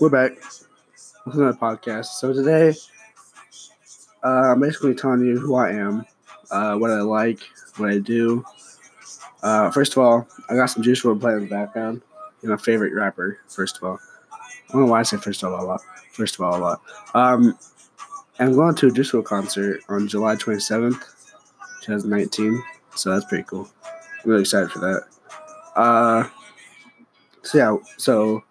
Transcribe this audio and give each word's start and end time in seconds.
we're 0.00 0.08
back 0.10 0.32
with 1.26 1.34
another 1.34 1.56
podcast. 1.56 2.06
So 2.06 2.32
today, 2.32 2.74
uh, 4.24 4.52
I'm 4.52 4.60
basically 4.60 4.94
telling 4.94 5.24
you 5.24 5.38
who 5.38 5.54
I 5.56 5.70
am, 5.70 6.04
uh, 6.50 6.76
what 6.76 6.90
I 6.90 7.00
like, 7.00 7.40
what 7.76 7.90
I 7.90 7.98
do. 7.98 8.44
Uh, 9.42 9.70
first 9.70 9.92
of 9.92 9.98
all, 9.98 10.28
I 10.48 10.54
got 10.54 10.66
some 10.66 10.82
Juice 10.82 11.02
WRLD 11.02 11.20
playing 11.20 11.38
in 11.38 11.44
the 11.44 11.50
background. 11.50 12.02
You 12.42 12.48
know, 12.48 12.56
favorite 12.56 12.94
rapper. 12.94 13.40
First 13.48 13.78
of 13.78 13.84
all, 13.84 13.98
I 14.32 14.72
don't 14.72 14.82
know 14.82 14.86
why 14.92 15.00
I 15.00 15.02
say 15.02 15.16
first 15.16 15.42
of 15.42 15.52
all 15.52 15.64
a 15.64 15.66
lot. 15.66 15.80
First 16.12 16.36
of 16.36 16.42
all, 16.42 16.56
a 16.56 16.60
lot. 16.60 16.80
Um, 17.14 17.58
I'm 18.38 18.54
going 18.54 18.74
to 18.76 18.86
a 18.86 18.90
Juice 18.90 19.12
WRLD 19.12 19.24
concert 19.24 19.80
on 19.88 20.06
July 20.06 20.36
27th, 20.36 21.00
2019. 21.82 22.62
So 22.94 23.10
that's 23.10 23.24
pretty 23.24 23.44
cool. 23.44 23.68
I'm 23.84 24.30
really 24.30 24.42
excited 24.42 24.70
for 24.70 24.78
that. 24.80 25.02
Uh, 25.74 26.28
so 27.42 27.58
yeah, 27.58 27.76
so 27.96 28.44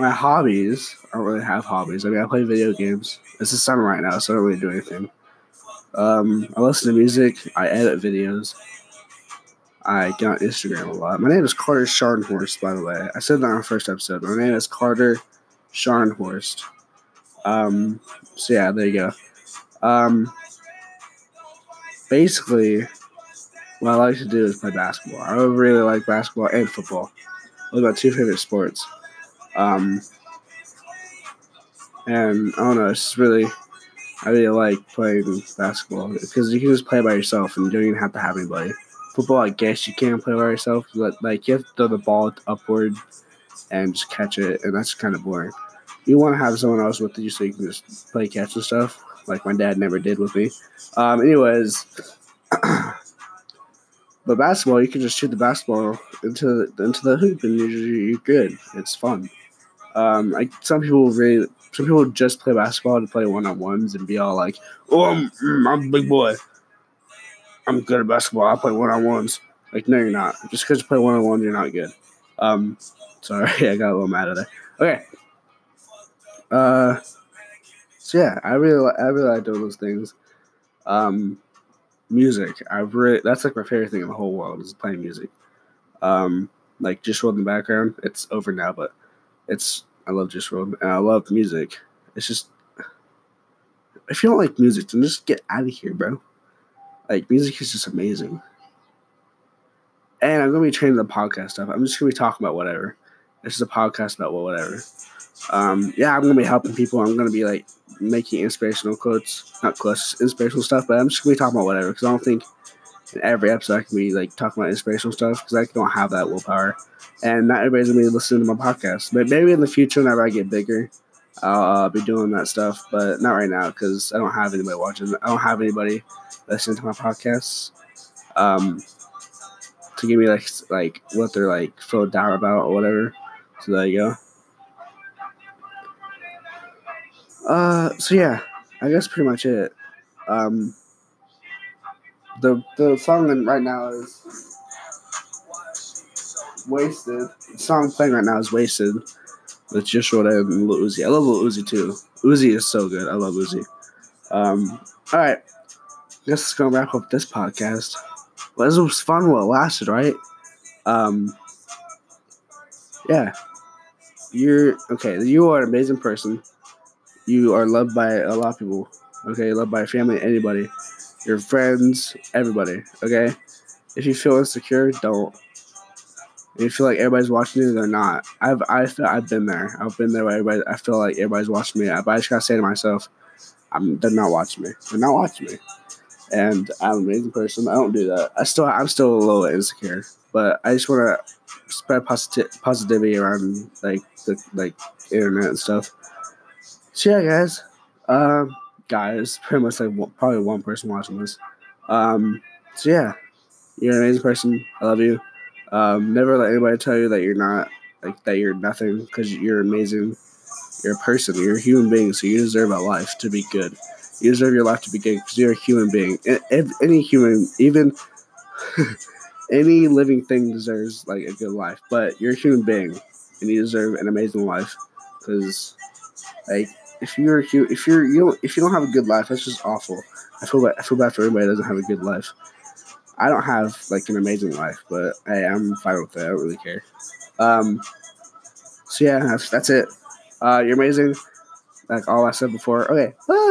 my 0.00 0.10
hobbies, 0.10 0.96
I 1.12 1.18
don't 1.18 1.26
really 1.26 1.44
have 1.44 1.64
hobbies. 1.64 2.06
I 2.06 2.08
mean, 2.08 2.22
I 2.22 2.26
play 2.26 2.42
video 2.42 2.72
games. 2.72 3.20
It's 3.38 3.50
the 3.50 3.58
summer 3.58 3.82
right 3.82 4.00
now, 4.00 4.18
so 4.18 4.32
I 4.32 4.36
don't 4.36 4.46
really 4.46 4.60
do 4.60 4.70
anything. 4.70 5.10
Um, 5.94 6.48
I 6.56 6.60
listen 6.60 6.92
to 6.92 6.98
music. 6.98 7.36
I 7.54 7.68
edit 7.68 8.00
videos. 8.00 8.54
I 9.82 10.12
get 10.18 10.30
on 10.30 10.38
Instagram 10.38 10.88
a 10.88 10.92
lot. 10.92 11.20
My 11.20 11.28
name 11.28 11.44
is 11.44 11.52
Carter 11.52 11.84
Scharnhorst, 11.84 12.60
by 12.60 12.72
the 12.74 12.82
way. 12.82 13.08
I 13.14 13.18
said 13.18 13.40
that 13.40 13.46
on 13.46 13.58
the 13.58 13.62
first 13.62 13.88
episode. 13.88 14.22
My 14.22 14.36
name 14.36 14.54
is 14.54 14.66
Carter 14.66 15.18
Scharnhorst. 15.72 16.62
Um, 17.44 18.00
so 18.36 18.54
yeah, 18.54 18.72
there 18.72 18.86
you 18.86 18.92
go. 18.92 19.12
Um, 19.82 20.32
basically, 22.08 22.86
what 23.80 23.92
I 23.92 23.96
like 23.96 24.16
to 24.16 24.26
do 24.26 24.44
is 24.44 24.60
play 24.60 24.70
basketball. 24.70 25.20
I 25.22 25.34
really 25.34 25.82
like 25.82 26.06
basketball 26.06 26.48
and 26.48 26.68
football. 26.70 27.10
Those 27.72 27.82
are 27.82 27.90
my 27.90 27.94
two 27.94 28.12
favorite 28.12 28.38
sports. 28.38 28.86
Um, 29.60 30.00
and 32.06 32.54
I 32.56 32.60
don't 32.62 32.76
know, 32.76 32.88
it's 32.88 33.18
really, 33.18 33.44
I 34.22 34.30
really 34.30 34.48
like 34.48 34.88
playing 34.88 35.42
basketball 35.58 36.08
because 36.08 36.50
you 36.50 36.60
can 36.60 36.70
just 36.70 36.86
play 36.86 37.02
by 37.02 37.12
yourself 37.12 37.56
and 37.56 37.66
you 37.66 37.72
don't 37.72 37.88
even 37.88 38.00
have 38.00 38.14
to 38.14 38.20
have 38.20 38.38
anybody. 38.38 38.72
Football, 39.14 39.36
I 39.36 39.50
guess 39.50 39.86
you 39.86 39.92
can 39.92 40.18
play 40.18 40.32
by 40.32 40.44
yourself, 40.44 40.86
but 40.94 41.22
like 41.22 41.46
you 41.46 41.54
have 41.54 41.64
to 41.64 41.72
throw 41.76 41.88
the 41.88 41.98
ball 41.98 42.32
upward 42.46 42.94
and 43.70 43.92
just 43.92 44.10
catch 44.10 44.38
it, 44.38 44.64
and 44.64 44.74
that's 44.74 44.94
kind 44.94 45.14
of 45.14 45.24
boring. 45.24 45.52
You 46.06 46.18
want 46.18 46.34
to 46.34 46.38
have 46.38 46.58
someone 46.58 46.80
else 46.80 46.98
with 46.98 47.18
you 47.18 47.28
so 47.28 47.44
you 47.44 47.52
can 47.52 47.66
just 47.66 48.10
play 48.12 48.28
catch 48.28 48.54
and 48.54 48.64
stuff, 48.64 49.04
like 49.26 49.44
my 49.44 49.52
dad 49.52 49.76
never 49.76 49.98
did 49.98 50.18
with 50.18 50.34
me. 50.34 50.50
Um, 50.96 51.20
anyways. 51.20 51.86
But 54.26 54.38
basketball, 54.38 54.82
you 54.82 54.88
can 54.88 55.00
just 55.00 55.18
shoot 55.18 55.30
the 55.30 55.36
basketball 55.36 55.98
into 56.22 56.44
the, 56.46 56.84
into 56.84 57.02
the 57.02 57.16
hoop 57.16 57.42
and 57.42 57.58
you're, 57.58 57.68
you're 57.68 58.18
good. 58.18 58.56
It's 58.74 58.94
fun. 58.94 59.30
Um, 59.94 60.30
like 60.30 60.50
some 60.60 60.80
people 60.80 61.10
really, 61.10 61.46
some 61.72 61.86
people 61.86 62.04
just 62.06 62.40
play 62.40 62.52
basketball 62.52 63.00
to 63.00 63.06
play 63.06 63.26
one 63.26 63.46
on 63.46 63.58
ones 63.58 63.94
and 63.94 64.06
be 64.06 64.18
all 64.18 64.36
like, 64.36 64.56
"Oh, 64.90 65.04
I'm, 65.04 65.30
mm, 65.30 65.68
I'm 65.68 65.88
a 65.88 65.90
big 65.90 66.08
boy. 66.08 66.34
I'm 67.66 67.80
good 67.80 68.00
at 68.00 68.06
basketball. 68.06 68.46
I 68.46 68.56
play 68.56 68.72
one 68.72 68.90
on 68.90 69.04
ones." 69.04 69.40
Like, 69.72 69.88
no, 69.88 69.98
you're 69.98 70.10
not. 70.10 70.34
Just 70.50 70.64
because 70.64 70.82
you 70.82 70.88
play 70.88 70.98
one 70.98 71.14
on 71.14 71.24
one, 71.24 71.42
you're 71.42 71.52
not 71.52 71.72
good. 71.72 71.90
Um, 72.38 72.76
sorry, 73.20 73.50
I 73.68 73.76
got 73.76 73.90
a 73.90 73.94
little 73.94 74.08
mad 74.08 74.28
at 74.28 74.38
it. 74.38 74.46
Okay. 74.80 75.04
Uh, 76.50 76.98
so 77.98 78.18
yeah, 78.18 78.40
I 78.42 78.54
really, 78.54 78.90
I 78.98 79.02
really 79.04 79.28
like 79.28 79.44
doing 79.44 79.60
those 79.60 79.76
things. 79.76 80.14
Um, 80.86 81.38
music. 82.10 82.62
I 82.70 82.78
really 82.78 83.20
that's 83.22 83.44
like 83.44 83.56
my 83.56 83.62
favorite 83.62 83.90
thing 83.90 84.02
in 84.02 84.08
the 84.08 84.14
whole 84.14 84.32
world 84.32 84.60
is 84.60 84.74
playing 84.74 85.00
music. 85.00 85.30
Um, 86.02 86.50
like 86.80 87.02
Juice 87.02 87.20
WRLD 87.20 87.32
in 87.32 87.38
the 87.38 87.44
background. 87.44 87.94
It's 88.02 88.26
over 88.30 88.52
now, 88.52 88.72
but 88.72 88.92
it's 89.50 89.84
I 90.06 90.12
love 90.12 90.30
Juice 90.30 90.50
and 90.50 90.76
I 90.82 90.96
love 90.96 91.30
music. 91.30 91.78
It's 92.16 92.26
just 92.26 92.48
if 94.08 94.22
you 94.22 94.30
don't 94.30 94.38
like 94.38 94.58
music, 94.58 94.88
then 94.88 95.02
just 95.02 95.26
get 95.26 95.42
out 95.50 95.62
of 95.62 95.68
here, 95.68 95.92
bro. 95.92 96.20
Like 97.08 97.28
music 97.28 97.60
is 97.60 97.72
just 97.72 97.86
amazing. 97.86 98.40
And 100.22 100.42
I'm 100.42 100.52
gonna 100.52 100.64
be 100.64 100.70
training 100.70 100.96
the 100.96 101.04
podcast 101.04 101.52
stuff. 101.52 101.68
I'm 101.68 101.84
just 101.84 101.98
gonna 101.98 102.10
be 102.10 102.16
talking 102.16 102.44
about 102.44 102.54
whatever. 102.54 102.96
This 103.42 103.54
is 103.54 103.62
a 103.62 103.66
podcast 103.66 104.16
about 104.16 104.32
whatever. 104.32 104.82
Um, 105.50 105.92
yeah, 105.96 106.14
I'm 106.14 106.22
gonna 106.22 106.34
be 106.34 106.44
helping 106.44 106.74
people. 106.74 107.00
I'm 107.00 107.16
gonna 107.16 107.30
be 107.30 107.44
like 107.44 107.66
making 108.00 108.42
inspirational 108.42 108.96
quotes, 108.96 109.60
not 109.62 109.78
quotes, 109.78 110.20
inspirational 110.20 110.62
stuff. 110.62 110.86
But 110.86 110.98
I'm 110.98 111.08
just 111.08 111.22
gonna 111.22 111.34
be 111.34 111.38
talking 111.38 111.56
about 111.56 111.66
whatever 111.66 111.88
because 111.88 112.04
I 112.04 112.10
don't 112.10 112.24
think 112.24 112.44
in 113.14 113.22
every 113.22 113.50
episode 113.50 113.80
I 113.80 113.82
can 113.82 113.96
be 113.96 114.12
like 114.12 114.34
talking 114.36 114.62
about 114.62 114.70
inspirational 114.70 115.12
stuff 115.12 115.44
because 115.44 115.56
I 115.68 115.72
don't 115.72 115.90
have 115.90 116.10
that 116.10 116.28
willpower, 116.28 116.76
and 117.22 117.48
not 117.48 117.58
everybody's 117.58 117.88
gonna 117.88 118.00
be 118.00 118.08
listening 118.08 118.46
to 118.46 118.54
my 118.54 118.72
podcast. 118.72 119.12
But 119.12 119.28
maybe 119.28 119.52
in 119.52 119.60
the 119.60 119.66
future, 119.66 120.02
whenever 120.02 120.26
I 120.26 120.30
get 120.30 120.50
bigger, 120.50 120.90
I'll 121.42 121.84
uh, 121.84 121.88
be 121.88 122.02
doing 122.02 122.30
that 122.32 122.48
stuff. 122.48 122.86
But 122.90 123.20
not 123.20 123.32
right 123.32 123.48
now 123.48 123.70
because 123.70 124.12
I 124.12 124.18
don't 124.18 124.32
have 124.32 124.54
anybody 124.54 124.76
watching. 124.76 125.14
I 125.22 125.28
don't 125.28 125.38
have 125.38 125.60
anybody 125.60 126.02
listening 126.48 126.76
to 126.76 126.84
my 126.84 126.92
podcasts. 126.92 127.72
Um, 128.36 128.80
to 130.00 130.06
give 130.06 130.18
me 130.18 130.26
like 130.26 130.48
like 130.70 131.02
what 131.14 131.32
they're 131.32 131.48
like 131.48 131.80
feel 131.80 132.06
down 132.06 132.32
about 132.32 132.64
or 132.64 132.74
whatever. 132.74 133.14
So 133.60 133.72
there 133.72 133.86
you 133.86 133.98
go. 133.98 134.14
Uh, 137.48 137.96
so 137.98 138.14
yeah, 138.14 138.40
I 138.80 138.90
guess 138.90 139.08
pretty 139.08 139.28
much 139.28 139.44
it. 139.44 139.72
Um, 140.28 140.74
the 142.40 142.62
the 142.76 142.96
song 142.96 143.44
right 143.44 143.62
now 143.62 143.88
is 143.88 144.56
"Wasted." 146.68 147.28
The 147.52 147.58
song 147.58 147.90
playing 147.90 148.12
right 148.12 148.24
now 148.24 148.38
is 148.38 148.52
"Wasted" 148.52 148.94
with 149.72 149.84
WRLD 149.84 150.52
and 150.52 150.68
Lil 150.68 150.80
Uzi. 150.80 151.04
I 151.04 151.08
love 151.08 151.24
Lil 151.24 151.42
Uzi 151.44 151.66
too. 151.66 151.94
Uzi 152.24 152.54
is 152.54 152.66
so 152.66 152.88
good. 152.88 153.08
I 153.08 153.14
love 153.14 153.34
Uzi. 153.34 153.64
Um, 154.30 154.80
all 155.12 155.20
right, 155.20 155.38
guess 156.26 156.40
let's 156.40 156.54
go 156.54 156.68
wrap 156.68 156.94
up 156.94 157.10
this 157.10 157.26
podcast. 157.26 157.96
Well, 158.56 158.68
this 158.68 158.78
was 158.78 159.00
fun 159.00 159.30
while 159.30 159.42
it 159.42 159.46
lasted, 159.46 159.88
right? 159.88 160.14
Um, 160.86 161.34
yeah, 163.08 163.32
you're 164.32 164.76
okay. 164.90 165.22
You 165.22 165.50
are 165.50 165.62
an 165.62 165.68
amazing 165.68 165.98
person 165.98 166.42
you 167.30 167.54
are 167.54 167.66
loved 167.66 167.94
by 167.94 168.14
a 168.14 168.34
lot 168.34 168.48
of 168.48 168.58
people. 168.58 168.88
Okay, 169.26 169.52
loved 169.52 169.70
by 169.70 169.86
family, 169.86 170.20
anybody, 170.20 170.68
your 171.24 171.38
friends, 171.38 172.16
everybody. 172.34 172.82
Okay, 173.02 173.34
if 173.96 174.06
you 174.06 174.14
feel 174.14 174.36
insecure, 174.36 174.90
don't. 174.92 175.34
If 176.56 176.62
you 176.62 176.70
feel 176.70 176.86
like 176.86 176.98
everybody's 176.98 177.30
watching 177.30 177.62
you, 177.62 177.72
they're 177.72 177.86
not. 177.86 178.26
I've 178.40 178.62
I've 178.68 178.98
I've 179.00 179.28
been 179.28 179.46
there. 179.46 179.76
I've 179.80 179.96
been 179.96 180.12
there. 180.12 180.24
Where 180.24 180.38
everybody, 180.38 180.62
I 180.66 180.76
feel 180.76 180.98
like 180.98 181.14
everybody's 181.14 181.48
watching 181.48 181.82
me. 181.82 181.88
But 181.88 182.08
I 182.08 182.16
just 182.16 182.30
gotta 182.30 182.42
say 182.42 182.56
to 182.56 182.62
myself, 182.62 183.08
I'm 183.72 183.98
they're 183.98 184.10
not 184.10 184.30
watching 184.30 184.64
me. 184.64 184.70
They're 184.90 185.00
not 185.00 185.14
watching 185.14 185.46
me. 185.46 185.58
And 186.32 186.70
I'm 186.80 186.98
an 186.98 187.04
amazing 187.04 187.32
person. 187.32 187.68
I 187.68 187.74
don't 187.74 187.92
do 187.92 188.06
that. 188.08 188.32
I 188.36 188.44
still 188.44 188.64
I'm 188.64 188.88
still 188.88 189.14
a 189.14 189.18
little 189.18 189.44
insecure, 189.44 190.04
but 190.32 190.60
I 190.64 190.74
just 190.74 190.88
want 190.88 191.18
to 191.18 191.72
spread 191.72 192.04
positive 192.04 192.50
positivity 192.62 193.16
around 193.16 193.70
like 193.82 194.00
the 194.26 194.42
like 194.54 194.74
internet 195.12 195.48
and 195.50 195.58
stuff. 195.58 195.90
So 196.92 197.10
yeah, 197.10 197.22
guys, 197.22 197.62
um, 198.08 198.54
guys, 198.90 199.38
pretty 199.44 199.64
much 199.64 199.80
like 199.80 200.16
probably 200.18 200.40
one 200.40 200.62
person 200.62 200.90
watching 200.90 201.18
this. 201.18 201.38
Um, 201.88 202.42
so 202.74 202.90
yeah, 202.90 203.12
you're 203.78 203.94
an 203.94 204.02
amazing 204.02 204.22
person. 204.22 204.64
I 204.80 204.84
love 204.84 205.00
you. 205.00 205.20
Um, 205.72 206.12
never 206.12 206.36
let 206.36 206.50
anybody 206.50 206.76
tell 206.76 206.96
you 206.96 207.08
that 207.08 207.22
you're 207.22 207.34
not 207.34 207.68
like 208.02 208.22
that 208.24 208.38
you're 208.38 208.54
nothing 208.54 209.04
because 209.04 209.32
you're 209.34 209.60
amazing. 209.60 210.16
You're 210.82 210.96
a 210.96 210.98
person. 210.98 211.36
You're 211.36 211.56
a 211.56 211.60
human 211.60 211.88
being, 211.88 212.12
so 212.12 212.26
you 212.26 212.38
deserve 212.38 212.72
a 212.72 212.78
life 212.78 213.16
to 213.18 213.30
be 213.30 213.44
good. 213.52 213.76
You 214.20 214.32
deserve 214.32 214.52
your 214.52 214.64
life 214.64 214.82
to 214.82 214.90
be 214.90 214.98
good 214.98 215.16
because 215.16 215.38
you're 215.38 215.52
a 215.52 215.56
human 215.56 215.90
being. 215.90 216.18
Any 216.82 217.02
human, 217.02 217.48
even 217.58 217.92
any 219.52 219.88
living 219.88 220.24
thing, 220.24 220.52
deserves 220.52 221.06
like 221.06 221.22
a 221.22 221.32
good 221.32 221.52
life. 221.52 221.80
But 221.90 222.20
you're 222.20 222.32
a 222.32 222.36
human 222.36 222.62
being, 222.62 222.98
and 223.40 223.50
you 223.50 223.62
deserve 223.62 223.94
an 223.94 224.08
amazing 224.08 224.44
life 224.44 224.74
because, 225.18 225.76
like, 226.48 226.68
if 227.00 227.18
you're 227.18 227.40
if 227.40 227.86
you're 227.86 228.04
you 228.04 228.20
don't, 228.20 228.38
if 228.42 228.56
you 228.56 228.62
don't 228.62 228.72
have 228.72 228.82
a 228.82 228.92
good 228.92 229.06
life, 229.06 229.28
that's 229.28 229.44
just 229.44 229.64
awful. 229.64 230.00
I 230.42 230.46
feel 230.46 230.62
bad. 230.62 230.74
I 230.78 230.82
feel 230.82 230.98
bad 230.98 231.14
for 231.14 231.22
everybody 231.22 231.46
that 231.46 231.52
doesn't 231.52 231.66
have 231.66 231.76
a 231.76 231.82
good 231.82 232.02
life. 232.02 232.32
I 233.18 233.28
don't 233.28 233.42
have 233.42 233.76
like 233.90 234.08
an 234.08 234.16
amazing 234.16 234.52
life, 234.56 234.78
but 234.88 235.14
hey, 235.26 235.44
I'm 235.44 235.76
fine 235.76 236.00
with 236.00 236.16
it. 236.16 236.22
I 236.22 236.28
don't 236.28 236.40
really 236.40 236.56
care. 236.56 236.82
Um, 237.38 237.82
so 238.86 239.04
yeah, 239.04 239.18
that's, 239.18 239.50
that's 239.50 239.68
it. 239.68 239.88
Uh, 240.40 240.62
you're 240.64 240.74
amazing. 240.74 241.14
Like 241.88 242.08
all 242.08 242.26
I 242.26 242.30
said 242.30 242.52
before. 242.52 242.90
Okay, 242.90 243.14
bye. 243.28 243.50